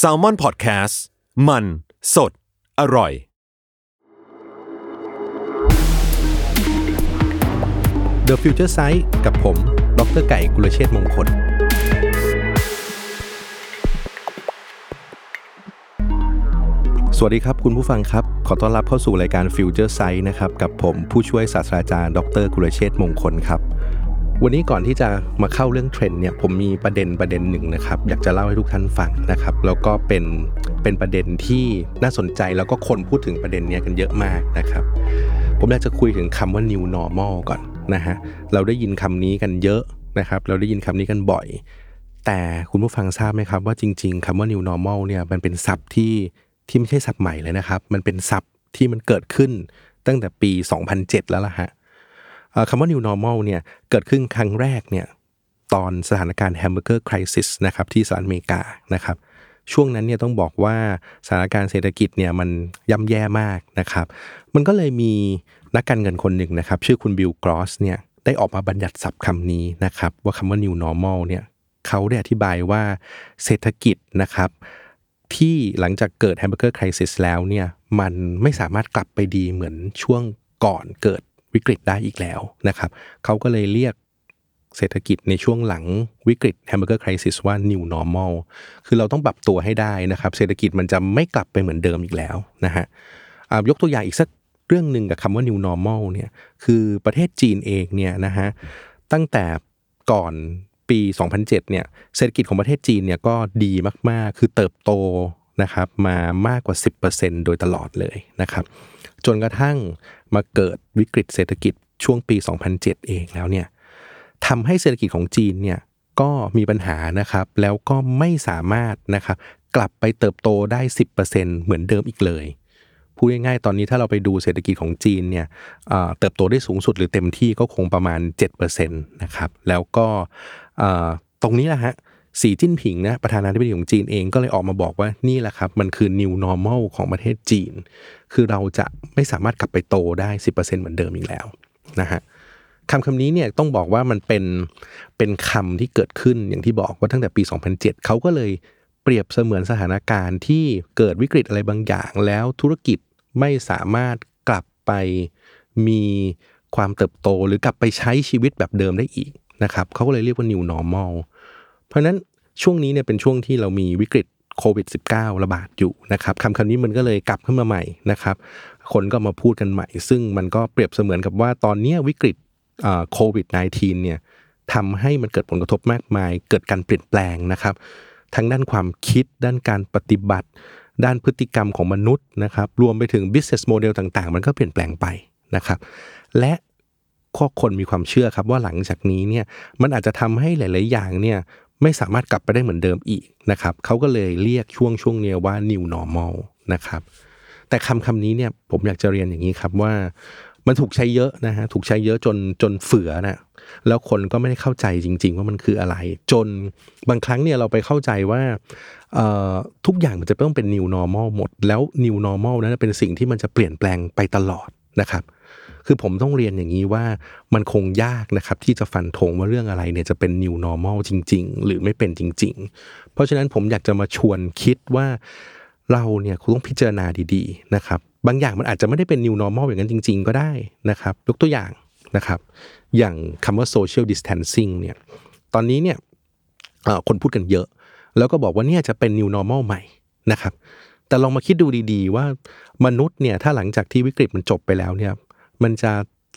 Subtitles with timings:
[0.00, 0.94] s a l ม o n PODCAST
[1.48, 1.64] มัน
[2.14, 2.32] สด
[2.80, 3.12] อร่อย
[8.28, 9.56] The Future Sight กับผม
[9.98, 11.28] ดรไก่กุลเชษมงคล
[17.16, 23.60] สวัสดีครับคุณผู้ฟังครับ ขอต้อนรับเข้าสู่รายการ Future Sight นะครับ กับผมผู้ช่วยศาสตราจารย์ ดรกุลเชษมงคลครับ
[24.44, 25.08] วันนี้ก่อนที่จะ
[25.42, 30.24] มาเข้าเรื่องเทรนด์เนี่ยผมมีประเด็นประเด็นหนึ่งนะครับ อยากจะเล่าให้ทุกท่านฟังนะครับ แล้วก็เป็น
[30.82, 31.64] เป็นประเด็นที่
[32.02, 34.84] น่าสนใจแล้วก็คนพูดถึงประเด็นเนี้ยกันเยอะมากนะครับ
[35.58, 37.60] ผมอยากจะคุยถึงคำว่า new normal ก่อน
[37.94, 38.16] นะฮะ
[38.52, 39.82] เราได้ยินคำนี้กันเยอะ
[40.18, 41.46] นะครับ เราได้ยินคำนี้กันบ่อย
[42.26, 42.38] แต่
[42.70, 46.12] คุณผู้ฟังทราบไหมครับว่าจริง ๆคำว่า new normal เนี่ยมันเป็นศัพท์ที่
[46.68, 49.50] ที่ไม่ใช่ศัพท์ใหม่เลยนะครับ มันเป็นศัพท์ที่มันเกิดขึ้น
[50.06, 50.50] ตั้งแต่ปี
[50.92, 51.70] 2007 แล้วล่ะฮะ
[52.68, 55.06] คำว่า new normal เนี่ยเกิดขึ้นครั้งแรกเนี่ย
[55.74, 58.60] ตอนสถานการณ์ hamburger crisis นะครับที่สหรัฐอเมริกา
[58.94, 59.16] นะครับ
[59.72, 60.76] ช่วงนั้นเนี่ยต้องบอกว่า
[61.26, 62.48] สถานการณ์เศรษฐกิจเนี่ยมัน
[62.90, 64.06] ย่ำแย่มากนะครับ
[64.54, 65.12] มันก็เลยมี
[65.76, 71.42] นักการเงินคนหนึ่งนะครับ ชื่อคุณบิลกรอสเนี่ยได้ออกมาบัญญัติศัพท์คำนี้นะครับ ว่าคำว่า new normal เนี่ย
[71.86, 72.82] เขาได้อธิบายว่า
[73.44, 74.50] เศรษฐกิจนะครับ
[75.34, 77.66] ที่หลังจากเกิด hamburger crisis แล้วเนี่ย
[78.00, 80.22] มันไม่สามารถกลับไปดีเหมือนช่วง
[80.64, 81.22] ก่อนเกิด
[81.54, 82.90] วิกฤตได้อีกแล้วนะครับ
[83.24, 83.94] เขาก็เลยเรียก
[84.78, 85.84] เศรษฐกิจในช่วงหลัง
[86.28, 88.32] วิกฤต hamburger crisis ว่า new normal
[88.86, 92.84] คือเราต้องปรับตัวให้ได้นะครับ เศรษฐกิจมันจะไม่กลับไปเหมือนเดิมอีกแล้วนะฮะ
[93.68, 94.28] ยกตัวอย่างอีกสัก
[94.68, 96.28] เรื่องหนึ่งกับคำว่า new normal เนี่ย
[96.64, 98.48] คือประเทศจีนเองเนี่ยนะฮะ
[99.12, 99.44] ตั้งแต่
[100.12, 100.32] ก่อน
[100.90, 101.00] ปี
[101.34, 101.84] 2007 เนี่ย
[102.16, 103.72] เศรษฐกิจของประเทศจีนเนี่ยก็ดี
[104.10, 104.92] มาก ๆ คือเติบโต
[105.62, 106.16] นะครับมา
[106.48, 106.76] มากกว่า
[107.10, 108.64] 10%โดยตลอดเลยนะครับ
[109.26, 109.76] จนกระทั่ง
[110.34, 112.36] มาเกิดวิกฤตเศรษฐกิจช่วงปี
[112.72, 113.66] 2007 เองแล้วเนี่ย
[114.46, 115.80] ทำให้เศรษฐกิจของจีนเนี่ย
[116.20, 119.36] ก็มีปัญหานะครับ แล้วก็ไม่สามารถนะครับ
[119.76, 120.80] กลับไปเติบโตได้
[121.22, 122.46] 10%เหมือนเดิมอีกเลย
[123.16, 125.46] พูดง่ายๆ ตอนนี้ถ้าเราไปดูเศรษฐกิจของจีนเนี่ย
[126.18, 128.20] เติบโตได้สูงสุดหรือเต็มที่ก็คงประมาณ
[128.56, 130.06] 7%นะครับ แล้วก็
[131.42, 131.94] ตรงนี้แหละฮะ
[132.40, 137.72] สีจิ้นผิงนะประธานาธิบดีของจีนเองก็เลยออกมาบอกว่านี่แหละครับ มันคือ new normal ของประเทศจีน
[138.32, 141.46] คือเราจะไม่สามารถกลับไปโตได้ 10%เหมือนเดิมอีกแล้ว
[142.00, 142.20] นะฮะ
[142.90, 144.44] คำคำนี้เนี่ยต้องบอกว่ามันเป็น
[145.18, 147.42] เป็นคำที่เกิดขึ้นอย่างที่บอกว่าตั้งแต่ปี
[147.74, 148.50] 2007 เขาก็เลย
[149.02, 150.64] เปรียบเสมือนสถานการณ์ที่
[150.96, 152.98] เกิดวิกฤตอะไรบางอย่าง แล้วธุรกิจ
[153.40, 154.16] ไม่สามารถ
[154.48, 154.92] กลับไป
[155.86, 156.02] มี
[156.76, 159.30] ความเติบโตหรือกลับไปใช้ชีวิตแบบเดิมได้อีก
[159.64, 161.12] นะครับเขาก็เลยเรียกว่า new normal
[161.92, 162.18] เพราะนั้น
[162.62, 164.26] ช่วงนี้เนี่ยเป็นช่วงที่เรามีวิกฤต
[164.58, 168.36] โควิด -19 ระบาดอยู่นะครับคำคำนี้มันก็เลยกลับขึ้นมาใหม่นะครับ
[168.92, 172.36] คนก็มาพูดกันใหม่ ซึ่งมันก็เปรียบเสมือนกับว่าตอนนี้วิกฤต
[173.12, 174.18] โควิด -19 เนี่ย
[174.72, 177.74] ทำให้มันเกิดผลกระทบมากมาย เกิดการเปลี่ยนแปลงนะครับ
[178.34, 180.48] ทั้งด้านความคิดด้านการปฏิบัติ
[181.04, 185.06] ด้านพฤติกรรมของมนุษย์นะครับ รวมไปถึง business model ต่างๆ มันก็เปลี่ยนแปลงไป
[185.56, 185.78] นะครับ
[186.38, 186.52] และ
[187.38, 189.44] ข้อคนมีความเชื่อครับว่าหลังจากนี้เนี่ย
[189.82, 191.38] มันอาจจะทำให้หลาย ๆ อย่างเนี่ย
[191.82, 196.32] ไม่สามารถกลับไปได้เหมือนเดิมอีกนะครับเขาก็เลยเรียกช่วงช่วงเนี้ยว่า new normal
[196.72, 197.02] นะครับ
[197.68, 199.92] แต่คำคำนี้เนี่ยผมอยากจะเรียนอย่างนี้ครับว่า
[200.66, 203.38] มันถูกใช้เยอะนะฮะถูกใช้เยอะจนจนเฝือนะ
[203.86, 205.96] แล้วคนก็ไม่ได้เข้าใจจริง ๆ ว่ามันคืออะไร
[206.32, 206.46] จน
[207.08, 208.42] บางครั้งเนี่ยเราไปเข้าใจว่า
[209.86, 214.68] ทุกอย่างมันจะต้องเป็น new normal หมด แล้ว new normal นั้นเป็นสิ่งที่มันจะเปลี่ยนแปลงไปตลอด
[215.00, 215.22] นะครับ
[215.86, 217.04] คือผมต้องเรียนอย่างนี้ว่า
[217.54, 222.54] มันคงยากนะครับ ที่จะฟันธงว่าเรื่องอะไรเนี่ยจะเป็น new normal จริง ๆ หรือไม่เป็นจริง
[222.84, 225.06] ๆ เพราะฉะนั้นผมอยากจะมาชวนคิดว่า
[225.92, 230.50] เราเนี่ยคงต้องพิจารณาดีๆนะครับ บางอย่างมันอาจจะไม่ได้เป็น new normal อย่างนั้นจริง ๆ ก็ได้
[230.90, 231.70] นะครับยกตัวอย่าง
[232.16, 232.40] นะครับ
[232.98, 233.14] อย่าง
[233.44, 234.96] คำว่า social distancing เนี่ย
[235.54, 235.96] ตอนนี้เนี่ย
[237.08, 237.66] คนพูดกันเยอะ
[238.18, 239.80] แล้วก็บอกว่าเนี่ยจะเป็น new normal ใหม่
[240.32, 240.52] นะครับ
[241.08, 242.24] แต่ลองมาคิดดูดีๆ ว่า
[242.86, 245.12] มนุษย์เนี่ยถ้าหลังจากที่วิกฤตมันจบไปแล้วเนี่ย
[245.64, 245.92] มันจะ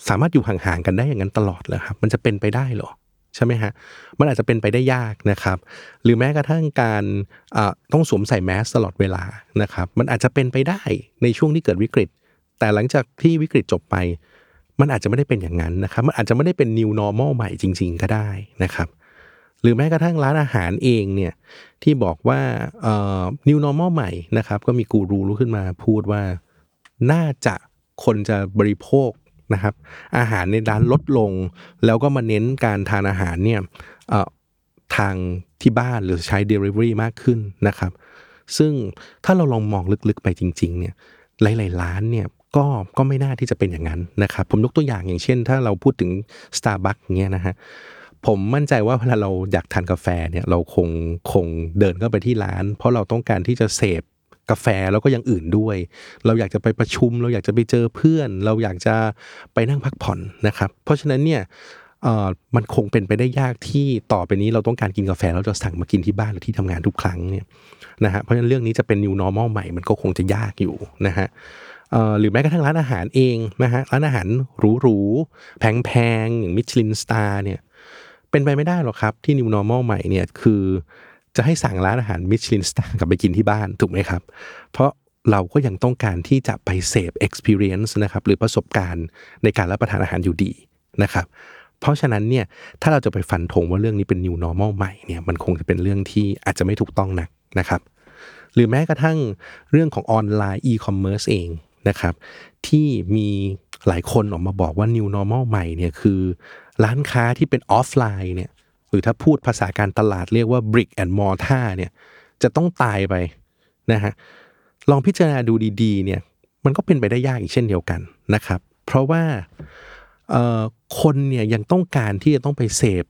[0.09, 2.91] สามารถอยู่ห่างๆกันได้อย่างนั้นตลอดเลยครับมันจะเป็นไปได้เหรอ
[3.35, 3.71] ใช่ไหมฮะ
[4.19, 5.57] มันอาจจะเป็นไปได้ยากนะครับ
[6.03, 7.03] หรือแม้กระทั่งการ
[7.55, 9.23] อ่าต้องสวมใส่แมสตลอดเวลา
[9.61, 10.81] นะครับมันอาจจะเป็นไปได้
[11.23, 12.09] ในช่วงที่เกิดวิกฤต
[12.59, 13.95] แต่หลังจากที่วิกฤตจบไป
[14.79, 18.29] มันอาจจะไม่ได้เป็นอย่างนั้นนะครับ มันอาจจะไม่ได้เป็น new normal ใหม่จริง ๆ ก็ได้
[18.63, 18.89] นะครับ
[19.61, 21.33] หรือแม้กระทั่งร้านอาหารเองเนี่ย
[21.83, 22.39] ที่บอกว่า
[22.81, 26.23] เอ่อ new normal ใหม่นะครับ ก็มีกูรูลุกขึ้นมาพูดว่า
[27.11, 27.55] น่าจะ
[28.03, 29.11] คนจะบริโภค
[29.53, 29.73] นะครับ
[30.17, 31.31] อาหารในร้านลดลง
[31.85, 33.59] แล้วก็มาเน้นการทานอาหารเนี่ย
[34.97, 35.15] ทาง
[35.61, 37.91] ที่บ้านหรือใช้ delivery มากขึ้นนะครับ
[38.57, 38.73] ซึ่ง
[39.25, 40.93] ถ้าเราลองมองลึกๆไปจริงๆเนี่ย
[41.41, 42.27] หลายๆร้านเนี่ย
[42.57, 42.65] ก็
[42.97, 46.11] ก็ไม่น่าที่จะเป็นอย่างนั้นนะครับผมยกตัวอย่างอย่างเช่น ถ้าเราพูดถึง
[46.57, 47.53] Starbucks เงี้ยนะฮะ
[48.25, 50.87] ผมมั่นใจว่าเวลาเราอยากทานกาแฟเนี่ยเราคง
[51.31, 51.45] คง
[51.79, 54.03] เดินเข้าไปที่ร้าน เพราะเราต้องการที่จะเสพ
[54.49, 55.77] กาแฟแล้วก็อย่างอื่นด้วย
[56.25, 58.95] เราอยากจะไปประชุม เราอยากจะไปเจอเพื่อน เราอยากจะ
[59.53, 61.41] ไปนั่งพักผ่อนนะครับ เพราะฉะนั้นเนี่ย
[62.55, 67.45] มันคงเป็นไปได้ยากที่ต่อไปนี้เราต้องการกินกาแฟแล้วจะสั่งมากินที่บ้านหรือที่ทำงานทุกครั้งเนี่ย
[68.05, 70.75] นะฮะเพราะฉะนั้นเรื่องนี้จะเป็น new normal ใหม่มันก็คงจะยากอยู่
[71.07, 71.27] นะฮะ
[72.19, 74.27] หรือแม้กระทั่งร้านอาหารเองนะฮะร้านอาหาร
[74.81, 75.91] หรูๆแพ
[76.23, 77.59] งๆอย่างมิชลินสตาร์เนี่ย
[78.31, 80.63] เป็นไปไม่ได้หรอกครับที่ New Normal ใหม่เนี่ยคือ
[81.35, 84.21] จะให้สั่งร้านอาหารมิชลินสตาร์กลับไปกินที่บ้านถูกไหมครับ
[84.71, 84.91] เพราะ
[85.31, 89.05] เราก็ยังต้องการที่จะไปเสพ experience นะครับหรือประสบการณ์
[89.43, 90.51] ในการรับประทานอาหารอยู่ดี
[91.03, 91.25] นะครับ
[91.79, 92.45] เพราะฉะนั้นเนี่ย
[92.81, 97.29] ถ้าเราจะไปฟันธงว่าเรื่องนี้เป็น New Normal ใหม่เนี่ยมันคงจะเป็นเรื่องที่อาจจะไม่ถูกต้องนัก
[97.59, 97.81] นะครับ
[98.53, 99.17] หรือแม้กระทั่ง
[99.71, 101.49] เรื่องของออนไลน์ e-commerce เอง
[101.89, 102.13] นะครับ
[102.67, 103.29] ที่มี
[103.87, 106.21] หลายคนออกมาบอกว่า new normal ใหม่เนี่ยคือ
[106.83, 108.49] ร้านค้าที่เป็นออฟไลน์เนี่ย
[108.95, 111.91] รือถ้าพูดภาษาการตลาดเรียกว่า brick and mortar เนี่ย
[112.43, 113.15] จะต้องตายไป
[113.91, 114.13] นะฮะ
[114.89, 116.19] ลองพิจารณาดูดีๆเนี่ย
[116.65, 117.99] มันก็เป็นไปได้ยากอีกเช่นเดียวกัน
[118.35, 119.23] นะครับ เพราะว่า
[121.01, 123.05] คนเนี่ยยังต้องการที่จะต้องไปเสพ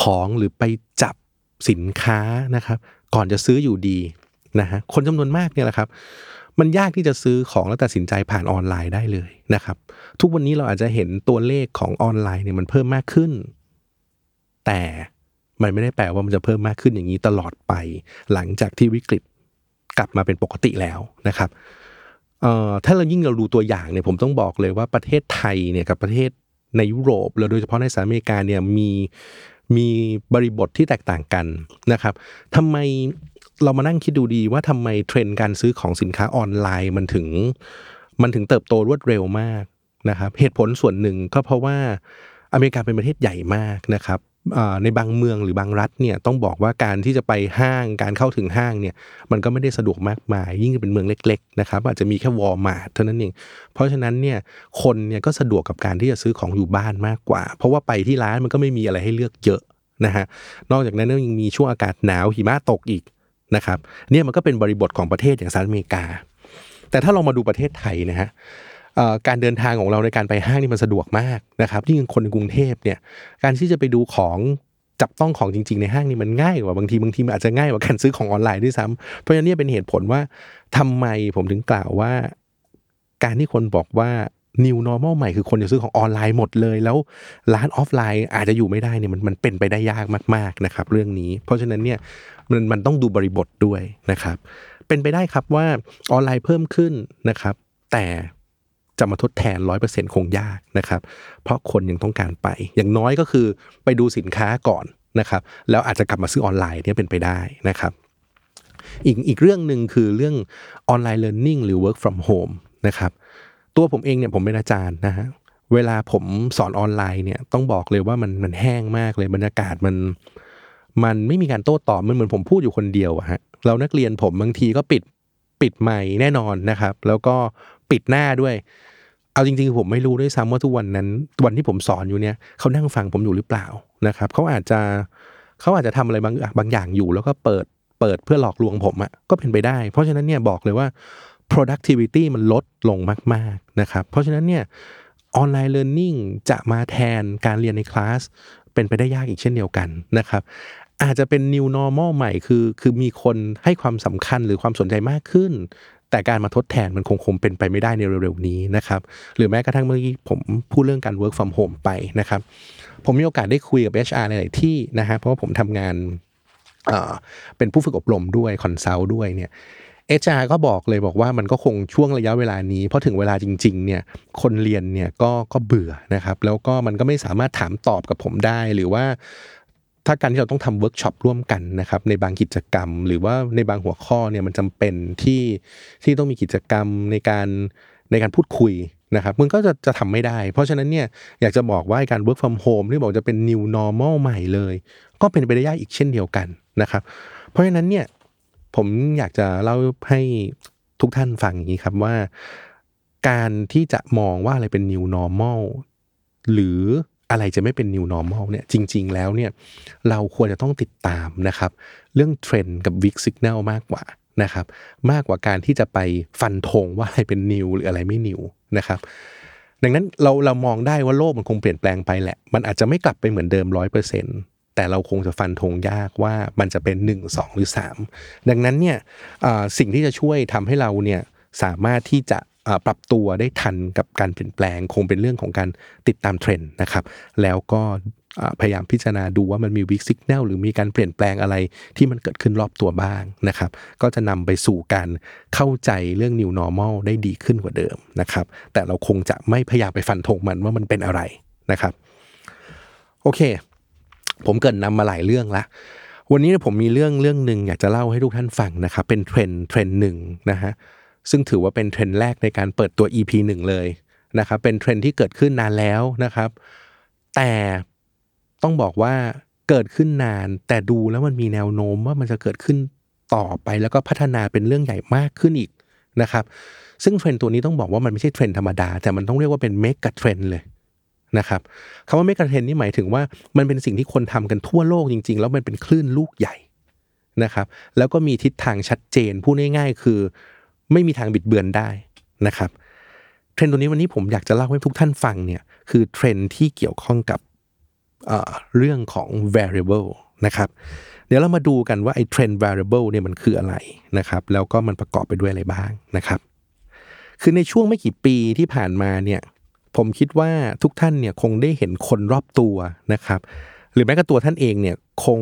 [0.00, 0.64] ของหรือไป
[1.02, 1.14] จับ
[1.68, 2.20] สินค้า
[2.56, 2.78] นะครับ
[3.14, 3.98] ก่อนจะซื้ออยู่ดี
[4.60, 5.88] นะฮะคนจำนวนมากเนี่ยแหละครับ
[6.58, 9.76] มันยากที่จะซื้อของแล้วตัดสินใจผ่านออนไลน์ได้เลยนะครับ
[10.20, 13.32] ทุกวันนี้เราอาจจะเห็นตัวเลขของออนไลน์เนี่ยมันเพิ่มมากขึ้น
[14.68, 14.82] แต่
[15.62, 17.72] มันไม่ได้แปลว่ามันจะเพิ่มมากขึ้นอย่างนี้ตลอดไป
[18.32, 19.22] หลังจากที่วิกฤต
[19.98, 20.98] กลับมาเป็นปกติแล้ว
[21.28, 21.50] นะครับ
[22.84, 26.30] ถ้าเรายิ่งเราดูตัวอย่างเนี่ยผมต้องบอกเลยว่าประเทศไทยเนี่ยกับประเทศ
[26.76, 28.90] ในยุโรปแล้วโดยเฉพาะในสหรัฐอเมริกาเนี่ยมี
[29.76, 29.88] มี
[30.34, 31.46] บริบทที่แตกต่างกัน
[31.92, 32.14] นะครับ
[32.56, 32.76] ทำไม
[33.64, 37.26] เรามานั่งคิดดูดีว่าทำไมเทรนด์การซื้อของสินค้าออนไลน์มันถึง
[38.22, 39.64] มันถึงเติบโตรวดเร็วมาก
[40.10, 41.76] นะครับ เหตุผลส่วนหนึ่งก็เพราะว่า
[42.52, 44.18] อเมริกาเป็นประเทศใหญ่มากนะครับ
[44.82, 48.94] ในบางเมืองหรือบางรัฐเนี่ยต้องบอกว่าการที่จะไปห้างการเข้าถึงห้างเนี่ย
[49.30, 53.32] มันก็ไม่ได้สะดวกมากมาย ยิ่งเป็นเมืองเล็กๆนะครับอาจจะมีแค่วอลมาร์ทเท่านั้นเอง
[53.74, 54.38] เพราะฉะนั้นเนี่ย
[54.82, 59.60] คนเนี่ยก็สะดวกกับการที่จะซื้อของอยู่บ้านมากกว่า เพราะว่าไปที่ร้านมันก็ไม่มีอะไรให้เลือกเยอะ
[60.04, 60.24] นะฮะ
[60.72, 63.02] นอกจากนั้นยังมีช่วงอากาศหนาวหิมะตกอีก
[63.56, 63.78] นะครับ
[64.10, 66.04] เนี่ยมันก็เป็นบริบทของประเทศอย่างสหรัฐอเมริกา
[66.90, 68.28] แต่ถ้าเรามาดูประเทศไทยนะฮะ
[69.26, 72.98] การเดินทางของเราในการไปห้างนี่มันสะดวกมากนะครับยิ่งคนในกรุงเทพเนี่ย
[73.42, 74.38] การที่จะไปดูของ
[75.00, 80.20] จับต้องของจริง ๆ ในห้างนี่มันง่ายกว่าบางทีบางทีมันอาจจะง่ายกว่าการซื้อของออนไลน์ด้วยซ้ำเพราะฉะนั้นเนี่ยเป็นเหตุผลว่า
[80.76, 81.06] ทำไม
[81.36, 82.12] ผมถึงกล่าวว่า
[83.24, 84.10] การที่คนบอกว่า
[84.64, 86.96] new normal ใหม่คือคนจะซื้อของออนไลน์หมดเลย แล้ว
[87.54, 90.04] ร้านออฟไลน์อาจจะอยู่ไม่ได้เนี่ยมันมันเป็นไปได้ยาก
[90.34, 91.98] มากๆนะครับ เรื่องนี้ เพราะฉะนั้นเนี่ย
[92.50, 93.80] มันมันต้องดูบริบทด้วย
[94.10, 94.36] นะครับ
[94.88, 95.66] เป็นไปได้ครับว่า
[96.12, 96.92] ออนไลน์เพิ่มขึ้น
[97.28, 97.54] นะครับ
[97.92, 98.04] แต่
[98.98, 101.00] จะมาทดแทนร้อยเปอร์เซ็นคงยากนะครับ
[101.44, 103.46] เพราะคนยังต้องการไป อย่างน้อยก็คือ
[103.84, 104.84] ไปดูสินค้าก่อน
[105.20, 107.92] นะครับ แล้วอาจจะกลับมาซื้อออนไลน์เนี่ยเป็นไปได้นะครับ
[109.06, 110.34] อีกอีกเรื่องหนึ่งคือเรื่อง
[110.88, 112.52] ออนไลน์เรียนรู้หรือ work from home
[112.86, 113.10] นะครับ
[113.76, 115.26] ตัวผมเองเนี่ยผมเป็นอาจารย์นะฮะ
[115.74, 116.24] เวลาผม
[116.56, 119.94] สอนออนไลน์เนี่ยต้องบอกเลยว่ามันมันแห้งมากเลยบรรยากาศมัน
[121.04, 125.02] มันไม่มีการโต้ตอบมันเหมือนผมพูดอยู่คนเดียวอะฮะเรานักเรียนผมบางทีก็ปิด
[125.60, 127.36] ปิดไมค์แน่นอนนะครับ แล้วก็
[127.90, 128.54] ปิดหน้าด้วย
[129.38, 131.08] เอาจริงๆ ผมไม่รู้ด้วยซ้ำว่าทุกวันนั้น
[131.44, 133.66] วันที่ผมสอนอยู่เนี่ยเขานั่งฟังผมอยู่หรือเปล่า
[134.06, 134.80] นะครับเขาอาจจะ
[135.60, 137.64] เขาอาจจะทำอะไรบางบางอย่างอยู่แล้วก็เปิด
[138.00, 140.86] เปิดเพื่อหลอกลวงผมอะ่ะก็เป็นไปได้ เพราะฉะนั้นเนี่ยบอกเลยว่า
[141.52, 142.98] productivity มันลดลง
[143.34, 144.62] มากๆนะครับเพราะฉะนั้นเนี่ย
[145.36, 146.18] ออนไลน์ learning
[146.50, 148.20] จะมาแทนการเรียนในคลาส
[148.74, 150.42] เป็นไปได้ยากอีกเช่นเดียวกันนะครับ
[151.02, 155.52] อาจจะเป็น new normal ใหม่คือคือมีคนให้ความสำคัญหรือความสนใจมากขึ้น
[156.10, 159.00] แต่การมาทดแทนมันคงคงเป็นไปไม่ได้ในเร็วๆนี้นะครับ
[159.36, 160.40] หรือแม้กระทั่งเมื่อกี้ผม
[160.72, 162.40] พูดเรื่องการ work from home ไปนะครับ
[163.04, 165.94] ผมมีโอกาสได้คุยกับ HR ในหลายที่นะฮะเพราะว่าผมทำงาน
[167.58, 169.50] เป็นผู้ฝึกอบรมด้วยคอนซัลท์ด้วยเนี่ย
[170.20, 174.02] HR ก็บอกเลยบอกว่ามันก็คงช่วงระยะเวลานี้พราะถึงเวลาจริงๆเนี่ย
[174.40, 179.04] คนเรียนเนี่ยก็ก็เบื่อนะครับแล้วก็มันก็ไม่สามารถถามตอบกับผมได้หรือว่า
[180.10, 185.42] ถ้าการที่เราต้องทำเวิร์กช็อปร่วมกันนะครับในบางกิจกรรม หรือว่าในบางหัวข้อเนี่ยมันจำเป็นที่
[186.04, 187.46] ที่ต้องมีกิจกรรมในการ
[188.10, 188.72] ในการพูดคุย
[189.16, 191.06] นะครับมันก็จะจะทำไม่ได้ เพราะฉะนั้นเนี่ย
[191.40, 194.74] อยากจะบอกว่าการ work from home ที่บอกจะเป็น new normal ใหม่เลย
[195.20, 196.46] ก็เป็นไปได้ยากอีกเช่นเดียวกัน
[196.82, 197.02] นะครับ
[197.50, 198.04] เพราะฉะนั้นเนี่ย
[198.76, 198.86] ผม
[199.18, 199.76] อยากจะเล่า
[200.08, 200.20] ให้
[201.00, 202.14] ทุกท่านฟังอย่างนี้ครับว่า
[203.28, 205.60] การที่จะมองว่าอะไรเป็น new normal
[206.52, 206.80] หรือ
[207.30, 209.50] อะไรจะไม่เป็น new normal เนี่ยจริง ๆ แล้วเนี่ย
[210.10, 211.70] เราควรจะต้องติดตามนะครับ
[212.14, 214.02] เรื่องเทรนด์กับ weak signal มากกว่า
[214.42, 214.66] นะครับ
[215.10, 215.98] มากกว่าการที่จะไป
[216.40, 218.40] ฟันธงว่าอะไรเป็น new หรืออะไรไม่ new
[218.78, 219.00] นะครับ
[219.82, 224.38] ดังนั้นเราเรามองได้ว่าโลกมันคงเปลี่ยนแปลงไปแหละ มันอาจจะไม่กลับไปเหมือนเดิมร้อยเปอร์เซ็นต์
[224.74, 227.68] แต่เราคงจะฟันธงยากว่ามันจะเป็น 1 2 หรือ
[228.08, 228.98] 3 ดังนั้นเนี่ย
[229.78, 231.20] สิ่งที่จะช่วยทำให้เราเนี่ย
[231.62, 232.38] สามารถที่จะ
[232.86, 235.68] ปรับตัวได้ทันกับการเปลี่ยนแปลง คงเป็นเรื่องของการ
[236.08, 237.04] ติดตามเทรนด์นะครับ
[237.42, 237.82] แล้วก็
[238.60, 241.54] พยายามพิจารณาดูว่ามันมี weak signal หรือมีการเปลี่ยนแปลงอะไร
[241.96, 243.70] ที่มันเกิดขึ้นรอบตัวบ้างนะครับ
[244.02, 245.08] ก็จะนำไปสู่การ
[245.54, 251.20] เข้าใจเรื่อง new normal ได้ดีขึ้นกว่าเดิมนะครับ แต่เราคงจะไม่พยายามไปฟันธงมันว่ามันเป็นอะไร
[251.72, 251.92] นะครับ
[253.22, 253.40] โอเค
[254.46, 255.62] ผมเกริ่นนำมาหลายเรื่องละ
[256.32, 260.16] วันนี้ผมมีเรื่องเรื่องหนึ่งอยากจะเล่าให้ทุกท่านฟังนะครับ เป็นเทรนด์เทรนด์หนึ่ง
[260.50, 260.72] นะฮะ
[261.30, 263.86] ซึ่งถือว่าเป็นเทรนด์แรกในการเปิดตัว EP หนึ่งเลย
[264.38, 266.50] นะครับเป็นเทรนด์ที่เกิดขึ้นนานแล้วนะครับ
[267.36, 267.50] แต่
[268.62, 269.14] ต้องบอกว่า
[269.68, 272.78] เกิดขึ้นนาน แต่ดูแล้วมันมีแนวโน้มว่ามันจะเกิดขึ้น
[273.34, 275.70] ต่อไปแล้วก็พัฒนาเป็นเรื่องใหญ่มากขึ้นอีก
[276.22, 276.44] นะครับ
[277.04, 280.62] ซึ่งเทรนด์ตัวนี้ต้องบอกว่ามันไม่ใช่เทรนด์ธรรมดา แต่มันต้องเรียกว่าเป็นเมกะเทรนด์เลย
[281.38, 281.60] นะครับ
[282.08, 283.22] คำว่าเมกะเทรนด์นี่หมายถึงว่า
[283.56, 286.56] มันเป็นสิ่งที่คนทำกันทั่วโลกจริง ๆ แล้วมันเป็นคลื่นลูกใหญ่
[287.44, 287.66] นะครับ
[287.98, 290.20] แล้วก็มีทิศทางชัดเจนพูดง่ายๆ คือ
[290.92, 291.88] ไม่มีทางบิดเบือนได้
[292.46, 292.70] นะครับ
[293.54, 297.40] เทรนตัวนี้วันนี้ผมอยากจะเล่าให้ทุกท่านฟังเนี่ยคือเทรนที่เกี่ยวข้องกับ
[298.76, 300.08] เรื่องของ variable
[300.46, 300.68] นะครับ
[301.26, 303.74] เดี๋ยวเรามาดูกันว่าไอ้ trend variable เนี่ยมันคืออะไร
[304.18, 306.40] นะครับแล้วก็มันประกอบไปด้วยอะไรบ้างนะครับ
[307.42, 309.40] คือในช่วงไม่กี่ปีที่ผ่านมาเนี่ย
[309.96, 310.50] ผมคิดว่า
[310.82, 312.76] ทุกท่านเนี่ยคงได้เห็นคนรอบตัว
[313.12, 313.40] นะครับ
[313.94, 315.40] หรือแม้กระทั่งตัวท่านเองเนี่ยคง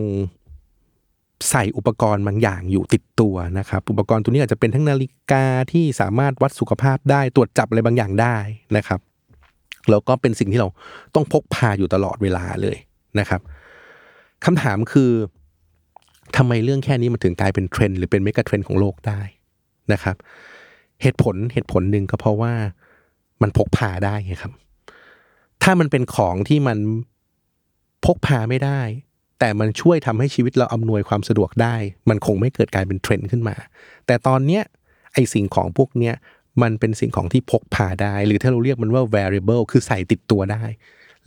[1.51, 8.37] ใส่อุปกรณ์บางอย่างอยู่ติดตัวนะครับ อุปกรณ์ตัวนี้อาจจะเป็นทั้งนาฬิกาที่สามารถวัดสุขภาพได้ตรวจจับอะไรบางอย่างได้
[8.77, 9.01] นะครับ
[9.91, 10.69] แล้วก็เป็นสิ่งที่เรา
[11.15, 12.77] ต้องพกพาอยู่ตลอดเวลาเลย
[13.19, 13.41] นะครับ
[14.45, 15.11] คำถามคือ
[16.37, 19.21] ทำไมเรื่องแค่นี้มันถึงกลายเป็นเทรนด์หรือเป็นเมกะเทรนด์ของโลกได้
[19.93, 20.17] นะครับ
[21.03, 22.53] เหตุผลเหตุผลหนึ่งก็เพราะว่า
[23.43, 24.53] มันพกพาได้ครับ
[25.63, 26.79] ถ้ามันเป็นของที่มัน
[28.05, 28.81] พกพาไม่ได้
[29.39, 31.75] แต่มันช่วยทำให้ชีวิตเราอำนวยความสะดวกได้
[32.09, 33.57] มันคงไม่เกิดกลายเป็นเทรนด์ขึ้นมา
[34.07, 34.63] แต่ตอนเนี้ย
[35.15, 36.15] ไอ้สิ่งของพวกเนี้ย
[36.63, 40.65] มันเป็นสิ่งของที่พกพาได้ หรือถ้าเราเรียกมันว่า wearable คือใส่ติดตัวได้